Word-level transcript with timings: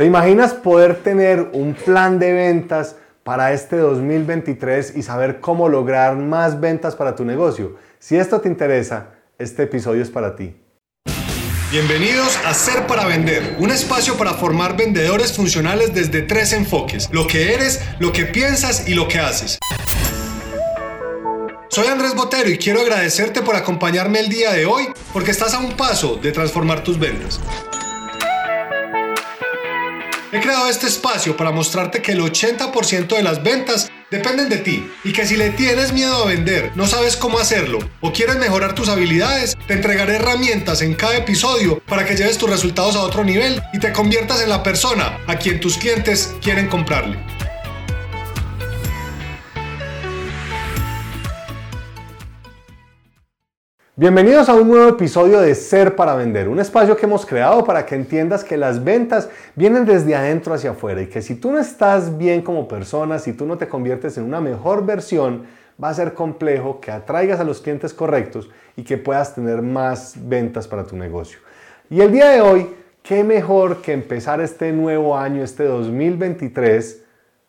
¿Te 0.00 0.06
imaginas 0.06 0.54
poder 0.54 1.02
tener 1.02 1.50
un 1.52 1.74
plan 1.74 2.18
de 2.18 2.32
ventas 2.32 2.96
para 3.22 3.52
este 3.52 3.76
2023 3.76 4.96
y 4.96 5.02
saber 5.02 5.40
cómo 5.40 5.68
lograr 5.68 6.16
más 6.16 6.58
ventas 6.58 6.96
para 6.96 7.14
tu 7.14 7.26
negocio? 7.26 7.76
Si 7.98 8.16
esto 8.16 8.40
te 8.40 8.48
interesa, 8.48 9.08
este 9.38 9.64
episodio 9.64 10.02
es 10.02 10.08
para 10.08 10.36
ti. 10.36 10.56
Bienvenidos 11.70 12.38
a 12.46 12.54
Ser 12.54 12.86
para 12.86 13.04
Vender, 13.04 13.56
un 13.58 13.70
espacio 13.70 14.16
para 14.16 14.32
formar 14.32 14.74
vendedores 14.74 15.34
funcionales 15.34 15.92
desde 15.92 16.22
tres 16.22 16.54
enfoques, 16.54 17.10
lo 17.12 17.26
que 17.26 17.52
eres, 17.52 17.86
lo 17.98 18.10
que 18.10 18.24
piensas 18.24 18.88
y 18.88 18.94
lo 18.94 19.06
que 19.06 19.18
haces. 19.18 19.58
Soy 21.68 21.88
Andrés 21.88 22.14
Botero 22.14 22.48
y 22.48 22.56
quiero 22.56 22.80
agradecerte 22.80 23.42
por 23.42 23.54
acompañarme 23.54 24.20
el 24.20 24.30
día 24.30 24.50
de 24.54 24.64
hoy 24.64 24.84
porque 25.12 25.30
estás 25.30 25.52
a 25.52 25.58
un 25.58 25.72
paso 25.72 26.16
de 26.16 26.32
transformar 26.32 26.82
tus 26.82 26.98
ventas. 26.98 27.38
He 30.32 30.38
creado 30.38 30.68
este 30.68 30.86
espacio 30.86 31.36
para 31.36 31.50
mostrarte 31.50 32.02
que 32.02 32.12
el 32.12 32.20
80% 32.20 33.16
de 33.16 33.22
las 33.22 33.42
ventas 33.42 33.90
dependen 34.12 34.48
de 34.48 34.58
ti 34.58 34.88
y 35.02 35.12
que 35.12 35.26
si 35.26 35.36
le 35.36 35.50
tienes 35.50 35.92
miedo 35.92 36.22
a 36.22 36.26
vender, 36.26 36.70
no 36.76 36.86
sabes 36.86 37.16
cómo 37.16 37.40
hacerlo 37.40 37.80
o 38.00 38.12
quieres 38.12 38.36
mejorar 38.36 38.76
tus 38.76 38.88
habilidades, 38.88 39.58
te 39.66 39.74
entregaré 39.74 40.16
herramientas 40.16 40.82
en 40.82 40.94
cada 40.94 41.16
episodio 41.16 41.80
para 41.80 42.04
que 42.04 42.14
lleves 42.14 42.38
tus 42.38 42.48
resultados 42.48 42.94
a 42.94 43.00
otro 43.00 43.24
nivel 43.24 43.60
y 43.72 43.80
te 43.80 43.92
conviertas 43.92 44.40
en 44.40 44.50
la 44.50 44.62
persona 44.62 45.18
a 45.26 45.34
quien 45.34 45.58
tus 45.58 45.78
clientes 45.78 46.32
quieren 46.40 46.68
comprarle. 46.68 47.18
Bienvenidos 54.00 54.48
a 54.48 54.54
un 54.54 54.66
nuevo 54.66 54.88
episodio 54.88 55.42
de 55.42 55.54
Ser 55.54 55.94
para 55.94 56.14
Vender, 56.14 56.48
un 56.48 56.58
espacio 56.58 56.96
que 56.96 57.04
hemos 57.04 57.26
creado 57.26 57.62
para 57.64 57.84
que 57.84 57.94
entiendas 57.94 58.44
que 58.44 58.56
las 58.56 58.82
ventas 58.82 59.28
vienen 59.54 59.84
desde 59.84 60.16
adentro 60.16 60.54
hacia 60.54 60.70
afuera 60.70 61.02
y 61.02 61.06
que 61.08 61.20
si 61.20 61.34
tú 61.34 61.52
no 61.52 61.58
estás 61.58 62.16
bien 62.16 62.40
como 62.40 62.66
persona, 62.66 63.18
si 63.18 63.34
tú 63.34 63.44
no 63.44 63.58
te 63.58 63.68
conviertes 63.68 64.16
en 64.16 64.24
una 64.24 64.40
mejor 64.40 64.86
versión, 64.86 65.42
va 65.84 65.90
a 65.90 65.94
ser 65.94 66.14
complejo 66.14 66.80
que 66.80 66.90
atraigas 66.90 67.40
a 67.40 67.44
los 67.44 67.60
clientes 67.60 67.92
correctos 67.92 68.48
y 68.74 68.84
que 68.84 68.96
puedas 68.96 69.34
tener 69.34 69.60
más 69.60 70.14
ventas 70.16 70.66
para 70.66 70.86
tu 70.86 70.96
negocio. 70.96 71.38
Y 71.90 72.00
el 72.00 72.10
día 72.10 72.30
de 72.30 72.40
hoy, 72.40 72.74
qué 73.02 73.22
mejor 73.22 73.82
que 73.82 73.92
empezar 73.92 74.40
este 74.40 74.72
nuevo 74.72 75.18
año, 75.18 75.42
este 75.42 75.64
2023, 75.64 77.04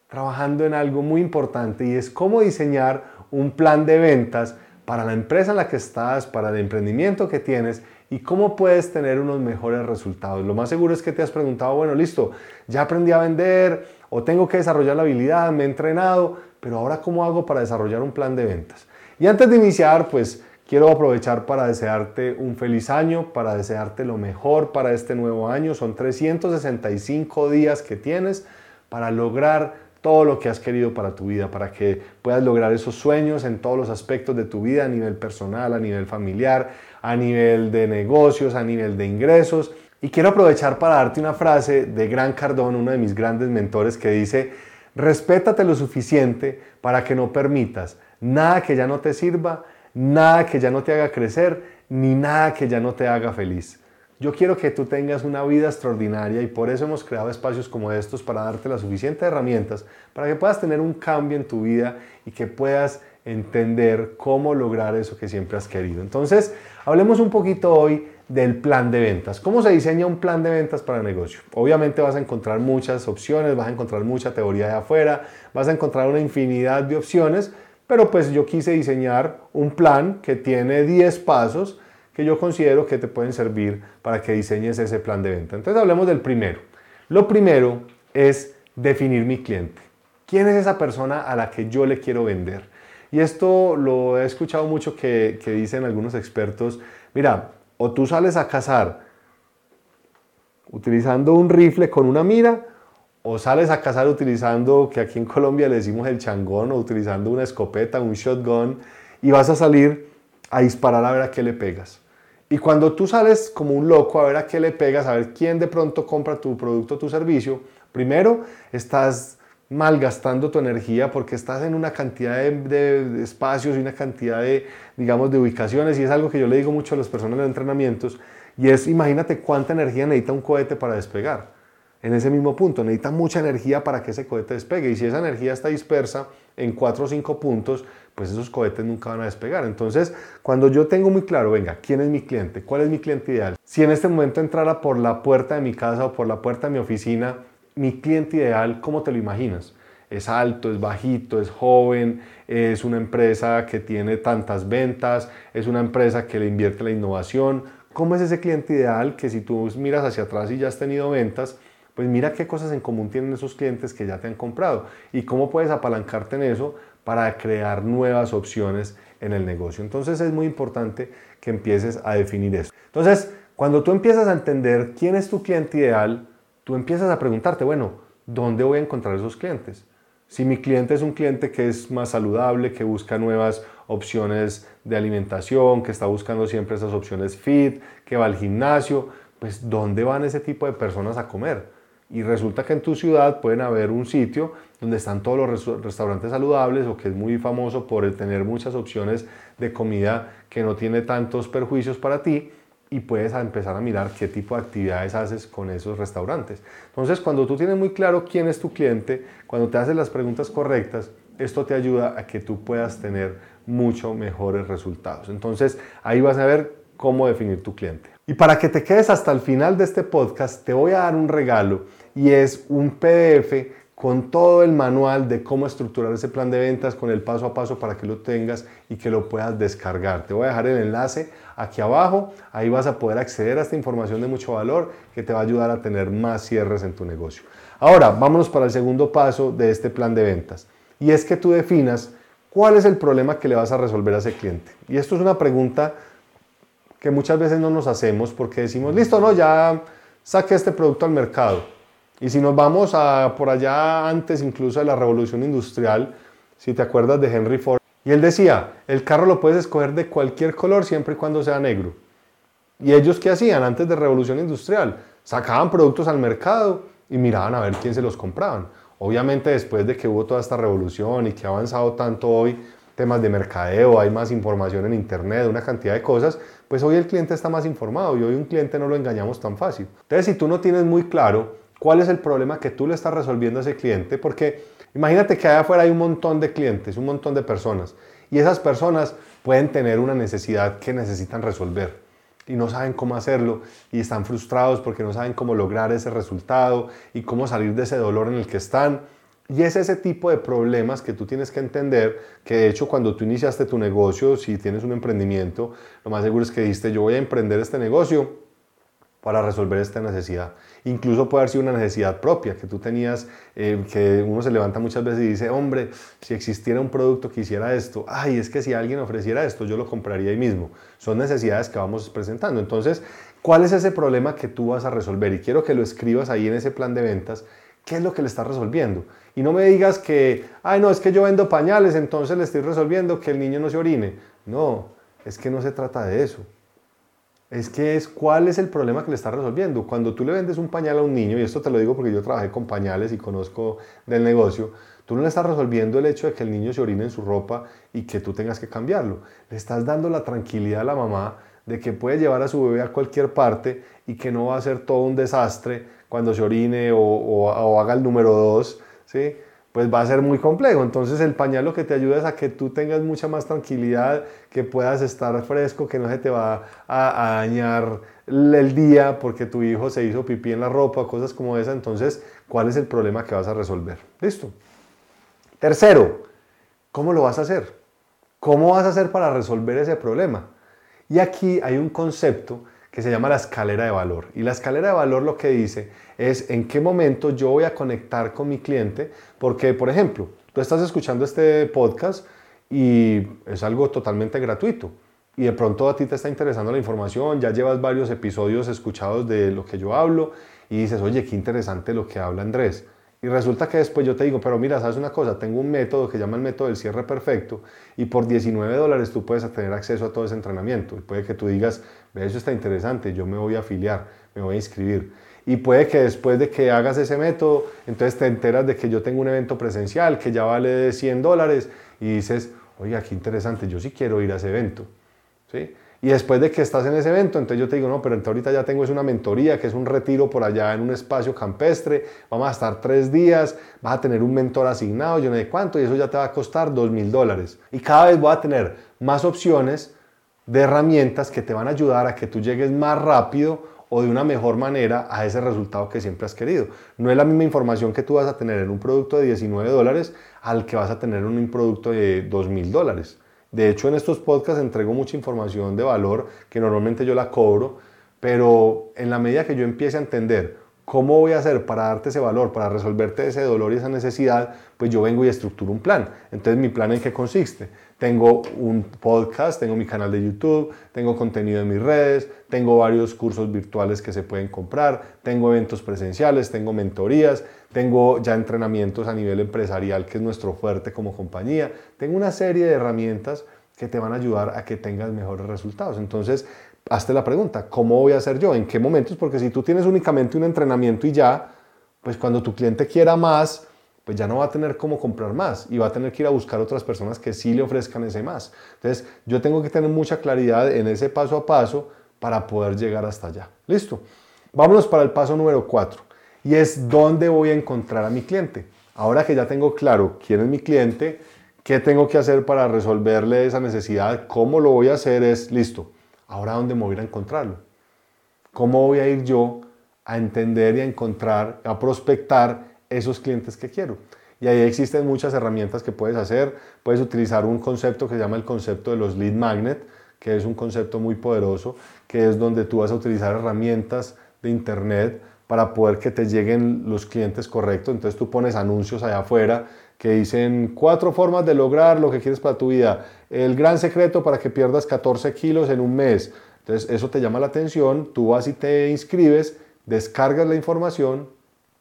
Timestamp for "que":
5.69-5.77, 7.29-7.39, 11.01-11.13, 14.49-14.57, 27.81-27.95, 30.39-30.49, 31.71-32.01, 43.97-44.09, 47.03-47.15, 48.61-48.75, 50.45-50.59, 52.53-52.69, 54.55-54.69, 60.27-60.35, 62.29-62.45, 65.17-65.27, 80.21-80.35, 82.13-82.25, 82.85-82.97, 84.21-84.33, 91.49-91.69, 94.95-95.37, 104.89-105.01, 126.29-126.39, 134.03-134.11, 153.65-153.79, 156.27-156.37, 159.15-159.29, 163.93-164.07, 171.39-171.51, 181.51-181.67, 182.73-182.83, 185.83-185.91, 188.05-188.17, 192.63-192.73, 196.97-197.07, 200.49-200.63, 212.27-212.41, 218.59-218.69, 227.97-228.07, 228.95-229.09, 235.13-235.23, 241.25-241.35, 243.39-243.47, 247.01-247.11, 269.97-270.07, 271.33-271.47, 282.59-282.69, 285.35-285.47, 290.77-290.93, 298.45-298.57, 301.01-301.11, 301.51-301.59, 302.45-302.55, 306.51-306.61, 312.55-312.65, 313.91-314.23, 317.29-317.41, 318.49-318.61, 321.67-321.77, 324.33-324.47, 325.65-325.73, 328.13-328.21, 329.99-330.45, 330.99-331.11, 333.19-333.31, 335.37-335.49, 337.69-337.97, 339.03-339.11, 346.33-346.43, 348.03-348.21, 348.57-348.69, 351.81-351.91, 354.15-354.31, 361.73-361.85, 362.35-362.49, 364.49-364.65, 365.87-365.99, 373.23-373.33, 382.91-383.01, 385.37-385.49, 399.63-399.77, 402.05-402.19, 403.69-403.77, 406.09-406.17, 411.23-411.35, 415.87-415.99, 416.49-416.71, 418.75-418.89, 420.17-420.31, 426.49-426.63, 429.59-429.67, 441.29-441.43, 442.15-442.25, 445.87-446.01, 447.93-448.01, 450.65-450.77, 456.49-456.61, 459.45-459.57, 474.01-474.11, 480.07-480.17, 483.77-483.87, 484.65-484.77, 496.11-496.23, 497.19-497.33, 499.61-499.69, 509.25-509.33, 512.07-512.17, 523.57-523.69, 525.83-525.91, 528.07-528.15, 530.19-530.35, 532.07-532.27, 535.99-536.11, 539.99-540.09, 542.09-542.19, 544.39-544.49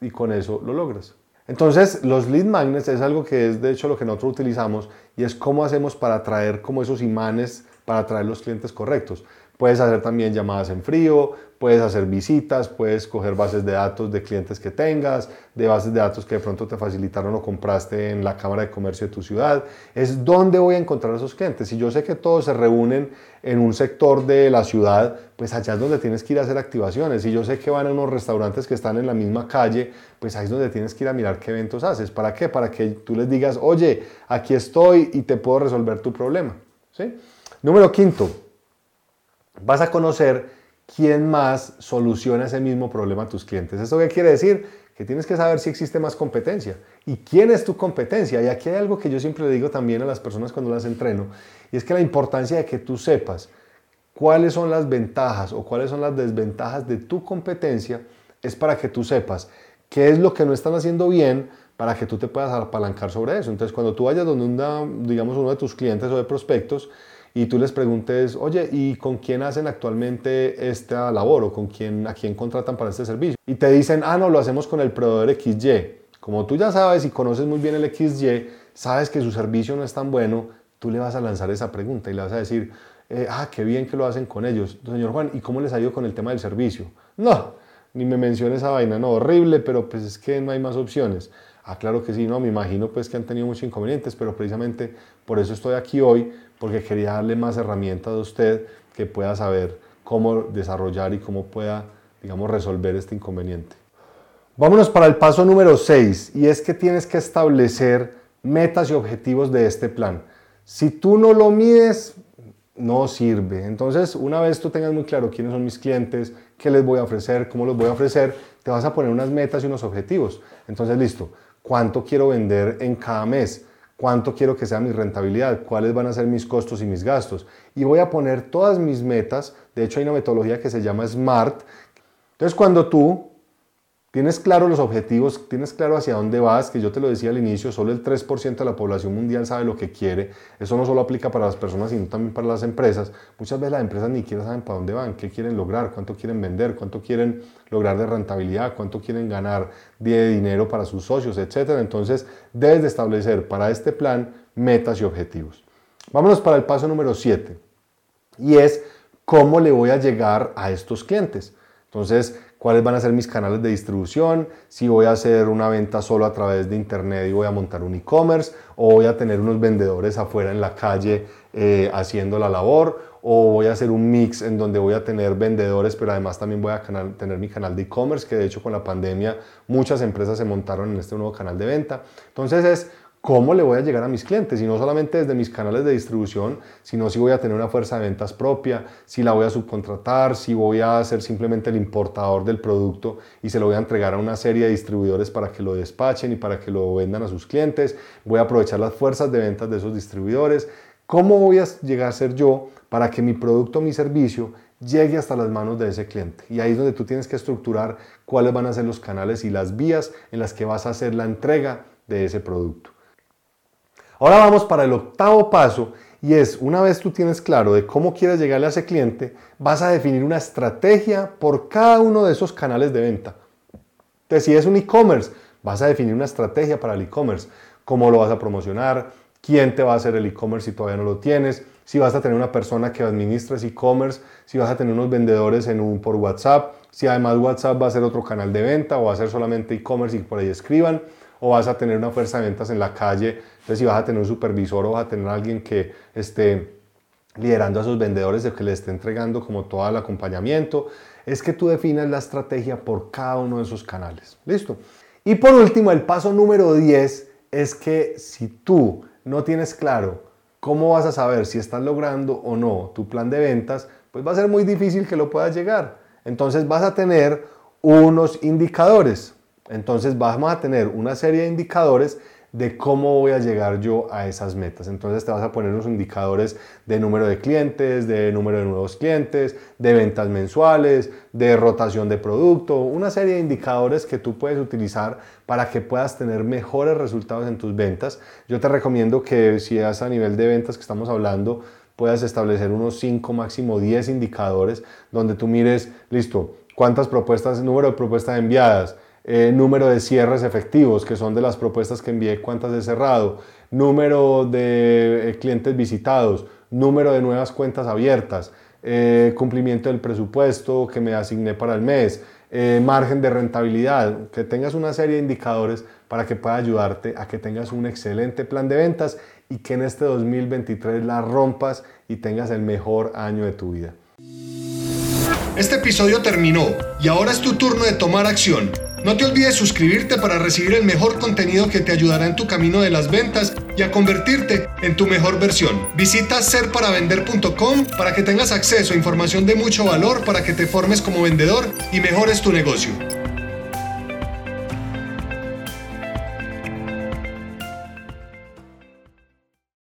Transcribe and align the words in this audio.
y 0.00 0.10
con 0.10 0.32
eso 0.32 0.62
lo 0.64 0.72
logras. 0.72 1.14
Entonces, 1.46 2.04
los 2.04 2.28
lead 2.28 2.44
magnets 2.44 2.88
es 2.88 3.00
algo 3.00 3.24
que 3.24 3.48
es 3.48 3.60
de 3.60 3.72
hecho 3.72 3.88
lo 3.88 3.98
que 3.98 4.04
nosotros 4.04 4.32
utilizamos 4.34 4.88
y 5.16 5.24
es 5.24 5.34
cómo 5.34 5.64
hacemos 5.64 5.96
para 5.96 6.14
atraer 6.16 6.62
como 6.62 6.82
esos 6.82 7.02
imanes 7.02 7.64
para 7.84 8.00
atraer 8.00 8.26
los 8.26 8.42
clientes 8.42 8.72
correctos. 8.72 9.24
Puedes 9.56 9.80
hacer 9.80 10.00
también 10.00 10.32
llamadas 10.32 10.70
en 10.70 10.82
frío, 10.82 11.32
puedes 11.60 11.82
hacer 11.82 12.06
visitas, 12.06 12.70
puedes 12.70 13.06
coger 13.06 13.34
bases 13.34 13.66
de 13.66 13.72
datos 13.72 14.10
de 14.10 14.22
clientes 14.22 14.58
que 14.58 14.70
tengas, 14.70 15.28
de 15.54 15.68
bases 15.68 15.92
de 15.92 16.00
datos 16.00 16.24
que 16.24 16.36
de 16.36 16.40
pronto 16.40 16.66
te 16.66 16.78
facilitaron 16.78 17.34
o 17.34 17.42
compraste 17.42 18.08
en 18.08 18.24
la 18.24 18.38
Cámara 18.38 18.62
de 18.62 18.70
Comercio 18.70 19.08
de 19.08 19.12
tu 19.12 19.22
ciudad. 19.22 19.64
Es 19.94 20.24
dónde 20.24 20.58
voy 20.58 20.76
a 20.76 20.78
encontrar 20.78 21.12
a 21.12 21.16
esos 21.18 21.34
clientes. 21.34 21.68
Si 21.68 21.76
yo 21.76 21.90
sé 21.90 22.02
que 22.02 22.14
todos 22.14 22.46
se 22.46 22.54
reúnen 22.54 23.10
en 23.42 23.58
un 23.58 23.74
sector 23.74 24.24
de 24.24 24.48
la 24.48 24.64
ciudad, 24.64 25.20
pues 25.36 25.52
allá 25.52 25.74
es 25.74 25.80
donde 25.80 25.98
tienes 25.98 26.24
que 26.24 26.32
ir 26.32 26.38
a 26.38 26.44
hacer 26.44 26.56
activaciones. 26.56 27.20
Si 27.24 27.30
yo 27.30 27.44
sé 27.44 27.58
que 27.58 27.70
van 27.70 27.86
a 27.86 27.92
unos 27.92 28.08
restaurantes 28.08 28.66
que 28.66 28.72
están 28.72 28.96
en 28.96 29.06
la 29.06 29.12
misma 29.12 29.46
calle, 29.46 29.92
pues 30.18 30.36
ahí 30.36 30.44
es 30.44 30.50
donde 30.50 30.70
tienes 30.70 30.94
que 30.94 31.04
ir 31.04 31.08
a 31.08 31.12
mirar 31.12 31.38
qué 31.38 31.50
eventos 31.50 31.84
haces. 31.84 32.10
¿Para 32.10 32.32
qué? 32.32 32.48
Para 32.48 32.70
que 32.70 32.86
tú 32.86 33.14
les 33.14 33.28
digas, 33.28 33.58
oye, 33.60 34.04
aquí 34.28 34.54
estoy 34.54 35.10
y 35.12 35.20
te 35.20 35.36
puedo 35.36 35.58
resolver 35.58 35.98
tu 35.98 36.10
problema. 36.10 36.56
¿Sí? 36.90 37.20
Número 37.60 37.92
quinto, 37.92 38.30
vas 39.62 39.82
a 39.82 39.90
conocer 39.90 40.58
quién 40.94 41.30
más 41.30 41.74
soluciona 41.78 42.46
ese 42.46 42.60
mismo 42.60 42.90
problema 42.90 43.24
a 43.24 43.28
tus 43.28 43.44
clientes. 43.44 43.80
¿Eso 43.80 43.98
qué 43.98 44.08
quiere 44.08 44.30
decir? 44.30 44.66
Que 44.96 45.04
tienes 45.04 45.26
que 45.26 45.36
saber 45.36 45.58
si 45.58 45.70
existe 45.70 45.98
más 45.98 46.16
competencia 46.16 46.76
y 47.06 47.18
quién 47.18 47.50
es 47.50 47.64
tu 47.64 47.76
competencia. 47.76 48.42
Y 48.42 48.48
aquí 48.48 48.68
hay 48.68 48.76
algo 48.76 48.98
que 48.98 49.08
yo 49.08 49.20
siempre 49.20 49.44
le 49.44 49.50
digo 49.50 49.70
también 49.70 50.02
a 50.02 50.04
las 50.04 50.20
personas 50.20 50.52
cuando 50.52 50.70
las 50.70 50.84
entreno, 50.84 51.28
y 51.72 51.76
es 51.76 51.84
que 51.84 51.94
la 51.94 52.00
importancia 52.00 52.56
de 52.56 52.64
que 52.64 52.78
tú 52.78 52.98
sepas 52.98 53.48
cuáles 54.12 54.54
son 54.54 54.68
las 54.68 54.88
ventajas 54.88 55.52
o 55.52 55.64
cuáles 55.64 55.90
son 55.90 56.00
las 56.00 56.16
desventajas 56.16 56.86
de 56.86 56.98
tu 56.98 57.24
competencia 57.24 58.02
es 58.42 58.56
para 58.56 58.76
que 58.76 58.88
tú 58.88 59.04
sepas 59.04 59.48
qué 59.88 60.08
es 60.08 60.18
lo 60.18 60.34
que 60.34 60.44
no 60.44 60.52
están 60.52 60.74
haciendo 60.74 61.08
bien 61.08 61.50
para 61.76 61.94
que 61.94 62.04
tú 62.04 62.18
te 62.18 62.28
puedas 62.28 62.52
apalancar 62.52 63.10
sobre 63.10 63.38
eso. 63.38 63.50
Entonces, 63.50 63.72
cuando 63.72 63.94
tú 63.94 64.04
vayas 64.04 64.26
donde 64.26 64.44
una, 64.44 64.84
digamos, 65.02 65.36
uno 65.38 65.48
de 65.48 65.56
tus 65.56 65.74
clientes 65.74 66.10
o 66.10 66.16
de 66.16 66.24
prospectos, 66.24 66.90
y 67.32 67.46
tú 67.46 67.58
les 67.58 67.70
preguntes, 67.70 68.36
oye, 68.36 68.68
¿y 68.72 68.96
con 68.96 69.18
quién 69.18 69.42
hacen 69.42 69.66
actualmente 69.66 70.68
esta 70.68 71.12
labor 71.12 71.44
o 71.44 71.52
con 71.52 71.68
quién, 71.68 72.06
a 72.06 72.14
quién 72.14 72.34
contratan 72.34 72.76
para 72.76 72.90
este 72.90 73.04
servicio? 73.04 73.36
Y 73.46 73.54
te 73.54 73.70
dicen, 73.70 74.02
ah, 74.04 74.18
no, 74.18 74.28
lo 74.28 74.38
hacemos 74.38 74.66
con 74.66 74.80
el 74.80 74.90
proveedor 74.90 75.34
XY. 75.40 76.00
Como 76.18 76.44
tú 76.46 76.56
ya 76.56 76.72
sabes 76.72 77.04
y 77.04 77.10
conoces 77.10 77.46
muy 77.46 77.58
bien 77.58 77.76
el 77.76 77.94
XY, 77.94 78.48
sabes 78.74 79.10
que 79.10 79.20
su 79.20 79.30
servicio 79.30 79.76
no 79.76 79.84
es 79.84 79.94
tan 79.94 80.10
bueno, 80.10 80.48
tú 80.78 80.90
le 80.90 80.98
vas 80.98 81.14
a 81.14 81.20
lanzar 81.20 81.50
esa 81.50 81.70
pregunta 81.70 82.10
y 82.10 82.14
le 82.14 82.22
vas 82.22 82.32
a 82.32 82.36
decir, 82.36 82.72
eh, 83.08 83.26
ah, 83.28 83.48
qué 83.50 83.64
bien 83.64 83.86
que 83.86 83.96
lo 83.96 84.06
hacen 84.06 84.26
con 84.26 84.44
ellos. 84.44 84.78
Señor 84.84 85.12
Juan, 85.12 85.30
¿y 85.32 85.40
cómo 85.40 85.60
les 85.60 85.72
ha 85.72 85.80
ido 85.80 85.92
con 85.92 86.04
el 86.04 86.14
tema 86.14 86.30
del 86.30 86.40
servicio? 86.40 86.86
No, 87.16 87.54
ni 87.94 88.04
me 88.04 88.16
mencione 88.16 88.56
esa 88.56 88.70
vaina, 88.70 88.98
no, 88.98 89.10
horrible, 89.10 89.60
pero 89.60 89.88
pues 89.88 90.02
es 90.02 90.18
que 90.18 90.40
no 90.40 90.52
hay 90.52 90.58
más 90.58 90.76
opciones. 90.76 91.30
Ah, 91.64 91.78
claro 91.78 92.02
que 92.02 92.12
sí, 92.14 92.26
no, 92.26 92.40
me 92.40 92.48
imagino 92.48 92.88
pues 92.88 93.08
que 93.08 93.16
han 93.16 93.24
tenido 93.24 93.46
muchos 93.46 93.62
inconvenientes, 93.64 94.16
pero 94.16 94.34
precisamente 94.34 94.94
por 95.24 95.38
eso 95.38 95.52
estoy 95.52 95.74
aquí 95.74 96.00
hoy, 96.00 96.32
porque 96.60 96.84
quería 96.84 97.14
darle 97.14 97.34
más 97.34 97.56
herramientas 97.56 98.12
a 98.12 98.18
usted 98.18 98.66
que 98.94 99.06
pueda 99.06 99.34
saber 99.34 99.80
cómo 100.04 100.42
desarrollar 100.42 101.14
y 101.14 101.18
cómo 101.18 101.46
pueda, 101.46 101.86
digamos, 102.22 102.50
resolver 102.50 102.94
este 102.96 103.14
inconveniente. 103.14 103.74
Vámonos 104.58 104.90
para 104.90 105.06
el 105.06 105.16
paso 105.16 105.42
número 105.46 105.78
6 105.78 106.32
y 106.34 106.46
es 106.46 106.60
que 106.60 106.74
tienes 106.74 107.06
que 107.06 107.16
establecer 107.16 108.14
metas 108.42 108.90
y 108.90 108.92
objetivos 108.92 109.50
de 109.50 109.66
este 109.66 109.88
plan. 109.88 110.22
Si 110.64 110.90
tú 110.90 111.16
no 111.16 111.32
lo 111.32 111.50
mides, 111.50 112.14
no 112.76 113.08
sirve. 113.08 113.64
Entonces, 113.64 114.14
una 114.14 114.42
vez 114.42 114.60
tú 114.60 114.68
tengas 114.68 114.92
muy 114.92 115.04
claro 115.04 115.30
quiénes 115.30 115.54
son 115.54 115.64
mis 115.64 115.78
clientes, 115.78 116.34
qué 116.58 116.70
les 116.70 116.84
voy 116.84 116.98
a 116.98 117.04
ofrecer, 117.04 117.48
cómo 117.48 117.64
los 117.64 117.74
voy 117.74 117.86
a 117.86 117.92
ofrecer, 117.92 118.36
te 118.62 118.70
vas 118.70 118.84
a 118.84 118.92
poner 118.92 119.10
unas 119.10 119.30
metas 119.30 119.64
y 119.64 119.66
unos 119.66 119.82
objetivos. 119.82 120.42
Entonces, 120.68 120.98
listo, 120.98 121.30
¿cuánto 121.62 122.04
quiero 122.04 122.28
vender 122.28 122.76
en 122.80 122.96
cada 122.96 123.24
mes? 123.24 123.64
Cuánto 124.00 124.34
quiero 124.34 124.56
que 124.56 124.64
sea 124.64 124.80
mi 124.80 124.92
rentabilidad, 124.92 125.64
cuáles 125.64 125.92
van 125.92 126.06
a 126.06 126.12
ser 126.14 126.26
mis 126.26 126.46
costos 126.46 126.80
y 126.80 126.86
mis 126.86 127.04
gastos. 127.04 127.46
Y 127.74 127.84
voy 127.84 127.98
a 127.98 128.08
poner 128.08 128.50
todas 128.50 128.78
mis 128.78 129.02
metas, 129.02 129.54
de 129.74 129.84
hecho 129.84 130.00
hay 130.00 130.04
una 130.04 130.14
metodología 130.14 130.58
que 130.58 130.70
se 130.70 130.80
llama 130.80 131.06
SMART. 131.06 131.62
Entonces 132.32 132.56
cuando 132.56 132.88
tú 132.88 133.29
tienes 134.10 134.40
claro 134.40 134.68
los 134.68 134.80
objetivos, 134.80 135.48
tienes 135.48 135.72
claro 135.72 135.96
hacia 135.96 136.14
dónde 136.14 136.40
vas, 136.40 136.70
que 136.70 136.80
yo 136.80 136.90
te 136.90 136.98
lo 136.98 137.08
decía 137.08 137.30
al 137.30 137.38
inicio, 137.38 137.70
solo 137.70 137.92
el 137.92 138.02
3% 138.02 138.56
de 138.56 138.64
la 138.64 138.74
población 138.74 139.14
mundial 139.14 139.46
sabe 139.46 139.64
lo 139.64 139.76
que 139.76 139.92
quiere, 139.92 140.30
eso 140.58 140.76
no 140.76 140.84
solo 140.84 141.00
aplica 141.00 141.30
para 141.30 141.46
las 141.46 141.56
personas, 141.56 141.90
sino 141.90 142.06
también 142.06 142.34
para 142.34 142.48
las 142.48 142.62
empresas. 142.64 143.12
Muchas 143.38 143.60
veces 143.60 143.72
las 143.72 143.80
empresas 143.80 144.10
ni 144.10 144.20
siquiera 144.20 144.44
saben 144.44 144.62
para 144.62 144.78
dónde 144.78 144.92
van, 144.92 145.14
qué 145.14 145.30
quieren 145.30 145.56
lograr, 145.56 145.92
cuánto 145.92 146.16
quieren 146.16 146.40
vender, 146.40 146.74
cuánto 146.74 147.00
quieren 147.00 147.42
lograr 147.70 147.96
de 147.96 148.06
rentabilidad, 148.06 148.74
cuánto 148.74 149.00
quieren 149.00 149.28
ganar 149.28 149.70
de 149.98 150.28
dinero 150.28 150.66
para 150.66 150.84
sus 150.84 151.04
socios, 151.04 151.38
etc. 151.38 151.78
Entonces, 151.78 152.26
debes 152.52 152.82
de 152.82 152.88
establecer 152.88 153.46
para 153.46 153.70
este 153.70 153.92
plan 153.92 154.34
metas 154.56 155.00
y 155.00 155.04
objetivos. 155.04 155.62
Vámonos 156.12 156.40
para 156.40 156.56
el 156.56 156.64
paso 156.64 156.88
número 156.88 157.14
7 157.14 157.56
y 158.38 158.56
es 158.56 158.82
cómo 159.24 159.60
le 159.60 159.70
voy 159.70 159.90
a 159.90 159.96
llegar 159.96 160.52
a 160.56 160.72
estos 160.72 161.04
clientes. 161.04 161.54
Entonces, 161.84 162.40
cuáles 162.60 162.84
van 162.84 162.94
a 162.94 163.00
ser 163.00 163.14
mis 163.14 163.26
canales 163.26 163.62
de 163.62 163.70
distribución, 163.70 164.46
si 164.68 164.86
voy 164.86 165.06
a 165.06 165.12
hacer 165.12 165.48
una 165.48 165.70
venta 165.70 166.02
solo 166.02 166.26
a 166.26 166.32
través 166.34 166.68
de 166.68 166.76
internet 166.76 167.26
y 167.26 167.32
voy 167.32 167.46
a 167.46 167.50
montar 167.50 167.82
un 167.82 167.94
e-commerce, 167.94 168.52
o 168.76 168.92
voy 168.92 169.06
a 169.06 169.16
tener 169.16 169.40
unos 169.40 169.58
vendedores 169.58 170.18
afuera 170.18 170.50
en 170.50 170.60
la 170.60 170.74
calle 170.74 171.26
eh, 171.54 171.90
haciendo 171.94 172.38
la 172.38 172.50
labor, 172.50 173.00
o 173.22 173.52
voy 173.52 173.66
a 173.66 173.72
hacer 173.72 173.90
un 173.90 174.10
mix 174.10 174.42
en 174.42 174.58
donde 174.58 174.78
voy 174.78 174.92
a 174.92 175.02
tener 175.02 175.34
vendedores, 175.36 175.96
pero 175.96 176.12
además 176.12 176.38
también 176.38 176.60
voy 176.60 176.72
a 176.72 176.82
tener 177.16 177.38
mi 177.38 177.48
canal 177.48 177.74
de 177.74 177.82
e-commerce, 177.82 178.28
que 178.28 178.36
de 178.36 178.44
hecho 178.44 178.62
con 178.62 178.72
la 178.72 178.84
pandemia 178.84 179.38
muchas 179.66 180.02
empresas 180.02 180.36
se 180.36 180.44
montaron 180.44 180.90
en 180.90 180.98
este 180.98 181.14
nuevo 181.16 181.32
canal 181.32 181.56
de 181.56 181.64
venta. 181.64 182.02
Entonces 182.28 182.62
es 182.66 182.90
cómo 183.20 183.52
le 183.52 183.62
voy 183.62 183.76
a 183.76 183.82
llegar 183.82 184.02
a 184.02 184.08
mis 184.08 184.24
clientes 184.24 184.62
y 184.62 184.66
no 184.66 184.78
solamente 184.78 185.18
desde 185.18 185.34
mis 185.34 185.50
canales 185.50 185.84
de 185.84 185.92
distribución, 185.92 186.58
sino 186.82 187.10
si 187.10 187.18
voy 187.18 187.32
a 187.32 187.38
tener 187.38 187.54
una 187.54 187.68
fuerza 187.68 187.98
de 187.98 188.08
ventas 188.08 188.32
propia, 188.32 188.86
si 189.04 189.22
la 189.22 189.32
voy 189.32 189.44
a 189.44 189.50
subcontratar, 189.50 190.34
si 190.34 190.54
voy 190.54 190.80
a 190.80 191.04
ser 191.04 191.20
simplemente 191.20 191.68
el 191.68 191.76
importador 191.76 192.44
del 192.44 192.60
producto 192.60 193.18
y 193.42 193.50
se 193.50 193.60
lo 193.60 193.66
voy 193.66 193.74
a 193.74 193.78
entregar 193.78 194.14
a 194.14 194.18
una 194.18 194.36
serie 194.36 194.64
de 194.64 194.70
distribuidores 194.70 195.30
para 195.30 195.52
que 195.52 195.62
lo 195.62 195.74
despachen 195.74 196.32
y 196.32 196.36
para 196.36 196.58
que 196.58 196.70
lo 196.70 196.94
vendan 196.94 197.22
a 197.22 197.28
sus 197.28 197.46
clientes, 197.46 197.96
voy 198.24 198.38
a 198.38 198.42
aprovechar 198.42 198.80
las 198.80 198.94
fuerzas 198.94 199.30
de 199.30 199.38
ventas 199.38 199.68
de 199.68 199.76
esos 199.76 199.94
distribuidores, 199.94 200.68
cómo 201.06 201.38
voy 201.38 201.58
a 201.58 201.64
llegar 201.82 202.08
a 202.08 202.12
ser 202.12 202.34
yo 202.34 202.68
para 202.88 203.10
que 203.10 203.20
mi 203.20 203.34
producto, 203.34 203.82
mi 203.82 203.92
servicio 203.92 204.52
llegue 204.80 205.18
hasta 205.18 205.36
las 205.36 205.50
manos 205.50 205.78
de 205.78 205.88
ese 205.88 206.06
cliente. 206.06 206.44
Y 206.48 206.60
ahí 206.60 206.72
es 206.72 206.78
donde 206.78 206.92
tú 206.92 207.04
tienes 207.04 207.28
que 207.28 207.36
estructurar 207.36 207.98
cuáles 208.24 208.54
van 208.54 208.64
a 208.64 208.72
ser 208.72 208.86
los 208.86 208.98
canales 208.98 209.44
y 209.44 209.50
las 209.50 209.76
vías 209.76 210.12
en 210.32 210.38
las 210.38 210.54
que 210.54 210.64
vas 210.64 210.86
a 210.86 210.90
hacer 210.90 211.14
la 211.14 211.24
entrega 211.24 211.84
de 212.06 212.24
ese 212.24 212.40
producto. 212.40 212.92
Ahora 214.20 214.36
vamos 214.36 214.66
para 214.66 214.84
el 214.84 214.92
octavo 214.92 215.48
paso 215.48 215.94
y 216.20 216.34
es, 216.34 216.58
una 216.60 216.82
vez 216.82 217.00
tú 217.00 217.10
tienes 217.10 217.40
claro 217.40 217.72
de 217.72 217.86
cómo 217.86 218.12
quieres 218.12 218.38
llegarle 218.38 218.66
a 218.66 218.68
ese 218.68 218.84
cliente, 218.84 219.34
vas 219.58 219.80
a 219.80 219.88
definir 219.88 220.22
una 220.22 220.36
estrategia 220.36 221.30
por 221.38 221.70
cada 221.70 222.00
uno 222.00 222.26
de 222.26 222.32
esos 222.32 222.52
canales 222.52 222.92
de 222.92 223.00
venta. 223.00 223.36
Entonces, 224.24 224.44
si 224.44 224.54
es 224.54 224.66
un 224.66 224.76
e-commerce, 224.76 225.30
vas 225.62 225.80
a 225.80 225.86
definir 225.86 226.12
una 226.12 226.26
estrategia 226.26 226.78
para 226.78 226.92
el 226.92 227.00
e-commerce. 227.00 227.48
Cómo 227.86 228.10
lo 228.10 228.18
vas 228.18 228.30
a 228.30 228.38
promocionar, 228.38 229.10
quién 229.40 229.74
te 229.74 229.82
va 229.82 229.94
a 229.94 229.96
hacer 229.96 230.14
el 230.14 230.26
e-commerce 230.26 230.70
si 230.70 230.76
todavía 230.76 230.98
no 230.98 231.04
lo 231.04 231.16
tienes, 231.16 231.64
si 231.86 231.98
vas 231.98 232.14
a 232.14 232.20
tener 232.20 232.36
una 232.36 232.52
persona 232.52 232.92
que 232.92 233.02
administra 233.02 233.56
ese 233.56 233.68
e-commerce, 233.68 234.20
si 234.44 234.58
vas 234.58 234.68
a 234.68 234.76
tener 234.76 234.92
unos 234.92 235.08
vendedores 235.08 235.66
en 235.66 235.80
un, 235.80 235.98
por 235.98 236.16
WhatsApp, 236.16 236.74
si 236.90 237.06
además 237.06 237.38
WhatsApp 237.38 237.80
va 237.80 237.86
a 237.86 237.90
ser 237.90 238.02
otro 238.02 238.22
canal 238.22 238.52
de 238.52 238.60
venta 238.60 238.98
o 238.98 239.04
va 239.04 239.14
a 239.14 239.16
ser 239.16 239.30
solamente 239.30 239.74
e-commerce 239.74 240.18
y 240.18 240.20
por 240.20 240.40
ahí 240.40 240.48
escriban 240.48 241.00
o 241.40 241.50
vas 241.50 241.66
a 241.66 241.76
tener 241.76 241.96
una 241.96 242.10
fuerza 242.10 242.38
de 242.38 242.48
ventas 242.48 242.70
en 242.70 242.78
la 242.78 242.94
calle, 242.94 243.40
entonces 243.60 243.78
si 243.78 243.84
vas 243.84 244.00
a 244.00 244.04
tener 244.04 244.20
un 244.20 244.26
supervisor 244.26 244.86
o 244.86 244.92
vas 244.92 245.06
a 245.06 245.08
tener 245.08 245.26
alguien 245.26 245.62
que 245.62 245.92
esté 246.14 246.80
liderando 247.36 247.80
a 247.80 247.84
sus 247.84 247.98
vendedores, 247.98 248.42
de 248.42 248.52
que 248.52 248.64
le 248.64 248.72
esté 248.72 248.90
entregando 248.90 249.44
como 249.44 249.64
todo 249.64 249.88
el 249.88 249.96
acompañamiento, 249.96 250.88
es 251.24 251.42
que 251.42 251.52
tú 251.52 251.68
definas 251.68 252.08
la 252.08 252.18
estrategia 252.18 252.84
por 252.84 253.10
cada 253.10 253.38
uno 253.38 253.58
de 253.58 253.62
esos 253.62 253.84
canales. 253.84 254.38
¿Listo? 254.44 254.76
Y 255.24 255.36
por 255.36 255.52
último, 255.52 255.92
el 255.92 256.02
paso 256.02 256.32
número 256.32 256.74
10 256.74 257.28
es 257.50 257.74
que 257.74 258.14
si 258.18 258.48
tú 258.48 259.04
no 259.24 259.44
tienes 259.44 259.74
claro 259.74 260.24
cómo 260.60 260.90
vas 260.90 261.06
a 261.06 261.12
saber 261.12 261.46
si 261.46 261.58
estás 261.58 261.82
logrando 261.82 262.34
o 262.34 262.56
no 262.56 262.92
tu 262.94 263.08
plan 263.08 263.30
de 263.30 263.38
ventas, 263.38 263.88
pues 264.10 264.26
va 264.26 264.32
a 264.32 264.34
ser 264.34 264.48
muy 264.48 264.64
difícil 264.64 265.06
que 265.06 265.16
lo 265.16 265.30
puedas 265.30 265.54
llegar. 265.54 265.98
Entonces 266.24 266.66
vas 266.66 266.82
a 266.82 266.94
tener 266.94 267.46
unos 267.80 268.38
indicadores. 268.42 269.34
Entonces 269.70 270.18
vamos 270.18 270.52
a 270.52 270.60
tener 270.60 270.88
una 270.88 271.14
serie 271.14 271.42
de 271.42 271.48
indicadores 271.48 272.18
de 272.52 272.76
cómo 272.76 273.20
voy 273.20 273.30
a 273.30 273.38
llegar 273.38 273.80
yo 273.80 274.08
a 274.12 274.26
esas 274.26 274.56
metas. 274.56 274.88
Entonces 274.88 275.24
te 275.24 275.30
vas 275.30 275.42
a 275.42 275.52
poner 275.52 275.72
unos 275.72 275.86
indicadores 275.86 276.56
de 276.84 276.98
número 276.98 277.28
de 277.28 277.38
clientes, 277.38 278.08
de 278.08 278.32
número 278.32 278.58
de 278.58 278.64
nuevos 278.64 278.96
clientes, 278.96 279.54
de 279.78 279.92
ventas 279.92 280.28
mensuales, 280.28 281.10
de 281.32 281.56
rotación 281.56 282.08
de 282.08 282.18
producto, 282.18 282.80
una 282.80 283.10
serie 283.10 283.34
de 283.34 283.40
indicadores 283.40 284.04
que 284.04 284.18
tú 284.18 284.36
puedes 284.36 284.58
utilizar 284.58 285.18
para 285.46 285.70
que 285.70 285.80
puedas 285.80 286.18
tener 286.18 286.42
mejores 286.42 286.96
resultados 286.96 287.46
en 287.46 287.56
tus 287.56 287.74
ventas. 287.76 288.18
Yo 288.48 288.58
te 288.58 288.68
recomiendo 288.68 289.22
que 289.22 289.60
si 289.60 289.78
es 289.78 290.02
a 290.02 290.08
nivel 290.08 290.36
de 290.36 290.48
ventas 290.48 290.76
que 290.76 290.82
estamos 290.82 291.08
hablando, 291.08 291.62
puedas 291.94 292.22
establecer 292.22 292.72
unos 292.72 292.98
5, 292.98 293.32
máximo 293.32 293.78
10 293.78 294.08
indicadores 294.08 294.82
donde 295.12 295.34
tú 295.34 295.46
mires, 295.46 295.92
listo, 296.08 296.56
cuántas 296.74 297.06
propuestas, 297.06 297.62
número 297.62 297.88
de 297.88 297.96
propuestas 297.96 298.38
enviadas, 298.38 298.96
eh, 299.24 299.52
número 299.54 299.88
de 299.88 300.00
cierres 300.00 300.42
efectivos, 300.42 301.04
que 301.04 301.14
son 301.14 301.34
de 301.34 301.42
las 301.42 301.56
propuestas 301.56 302.00
que 302.00 302.10
envié, 302.10 302.40
cuántas 302.40 302.72
he 302.72 302.80
cerrado, 302.80 303.38
número 303.70 304.46
de 304.46 305.30
eh, 305.30 305.38
clientes 305.38 305.76
visitados, 305.76 306.46
número 306.70 307.12
de 307.12 307.20
nuevas 307.20 307.52
cuentas 307.52 307.86
abiertas, 307.86 308.52
eh, 308.82 309.34
cumplimiento 309.36 309.90
del 309.90 310.00
presupuesto 310.00 310.86
que 310.86 311.00
me 311.00 311.14
asigné 311.14 311.54
para 311.54 311.74
el 311.74 311.82
mes, 311.82 312.24
margen 312.82 313.22
de 313.22 313.30
rentabilidad, 313.30 314.30
que 314.30 314.42
tengas 314.42 314.74
una 314.74 314.92
serie 314.92 315.16
de 315.16 315.22
indicadores 315.22 315.84
para 316.08 316.26
que 316.26 316.34
pueda 316.34 316.56
ayudarte 316.56 317.14
a 317.16 317.28
que 317.28 317.38
tengas 317.38 317.70
un 317.70 317.86
excelente 317.86 318.44
plan 318.44 318.68
de 318.68 318.74
ventas 318.74 319.18
y 319.48 319.58
que 319.58 319.74
en 319.74 319.82
este 319.82 320.04
2023 320.04 321.04
la 321.04 321.20
rompas 321.20 321.84
y 322.08 322.16
tengas 322.16 322.50
el 322.50 322.62
mejor 322.62 323.12
año 323.14 323.44
de 323.44 323.52
tu 323.52 323.70
vida. 323.70 323.94
Este 325.56 325.76
episodio 325.76 326.22
terminó 326.22 326.66
y 327.00 327.06
ahora 327.06 327.30
es 327.30 327.40
tu 327.40 327.54
turno 327.54 327.84
de 327.84 327.92
tomar 327.92 328.26
acción. 328.26 328.70
No 329.04 329.16
te 329.16 329.24
olvides 329.24 329.54
suscribirte 329.54 330.18
para 330.18 330.38
recibir 330.38 330.74
el 330.74 330.84
mejor 330.84 331.18
contenido 331.18 331.70
que 331.70 331.80
te 331.80 331.90
ayudará 331.90 332.26
en 332.26 332.36
tu 332.36 332.46
camino 332.46 332.82
de 332.82 332.90
las 332.90 333.10
ventas 333.10 333.54
y 333.74 333.82
a 333.82 333.90
convertirte 333.90 334.68
en 334.82 334.94
tu 334.94 335.06
mejor 335.06 335.40
versión. 335.40 335.88
Visita 335.96 336.42
serparavender.com 336.42 337.86
para 337.96 338.14
que 338.14 338.22
tengas 338.22 338.52
acceso 338.52 338.92
a 338.92 338.96
información 338.96 339.46
de 339.46 339.54
mucho 339.54 339.84
valor 339.84 340.22
para 340.26 340.44
que 340.44 340.52
te 340.52 340.66
formes 340.66 341.00
como 341.00 341.22
vendedor 341.22 341.72
y 341.92 342.00
mejores 342.00 342.42
tu 342.42 342.52
negocio. 342.52 342.92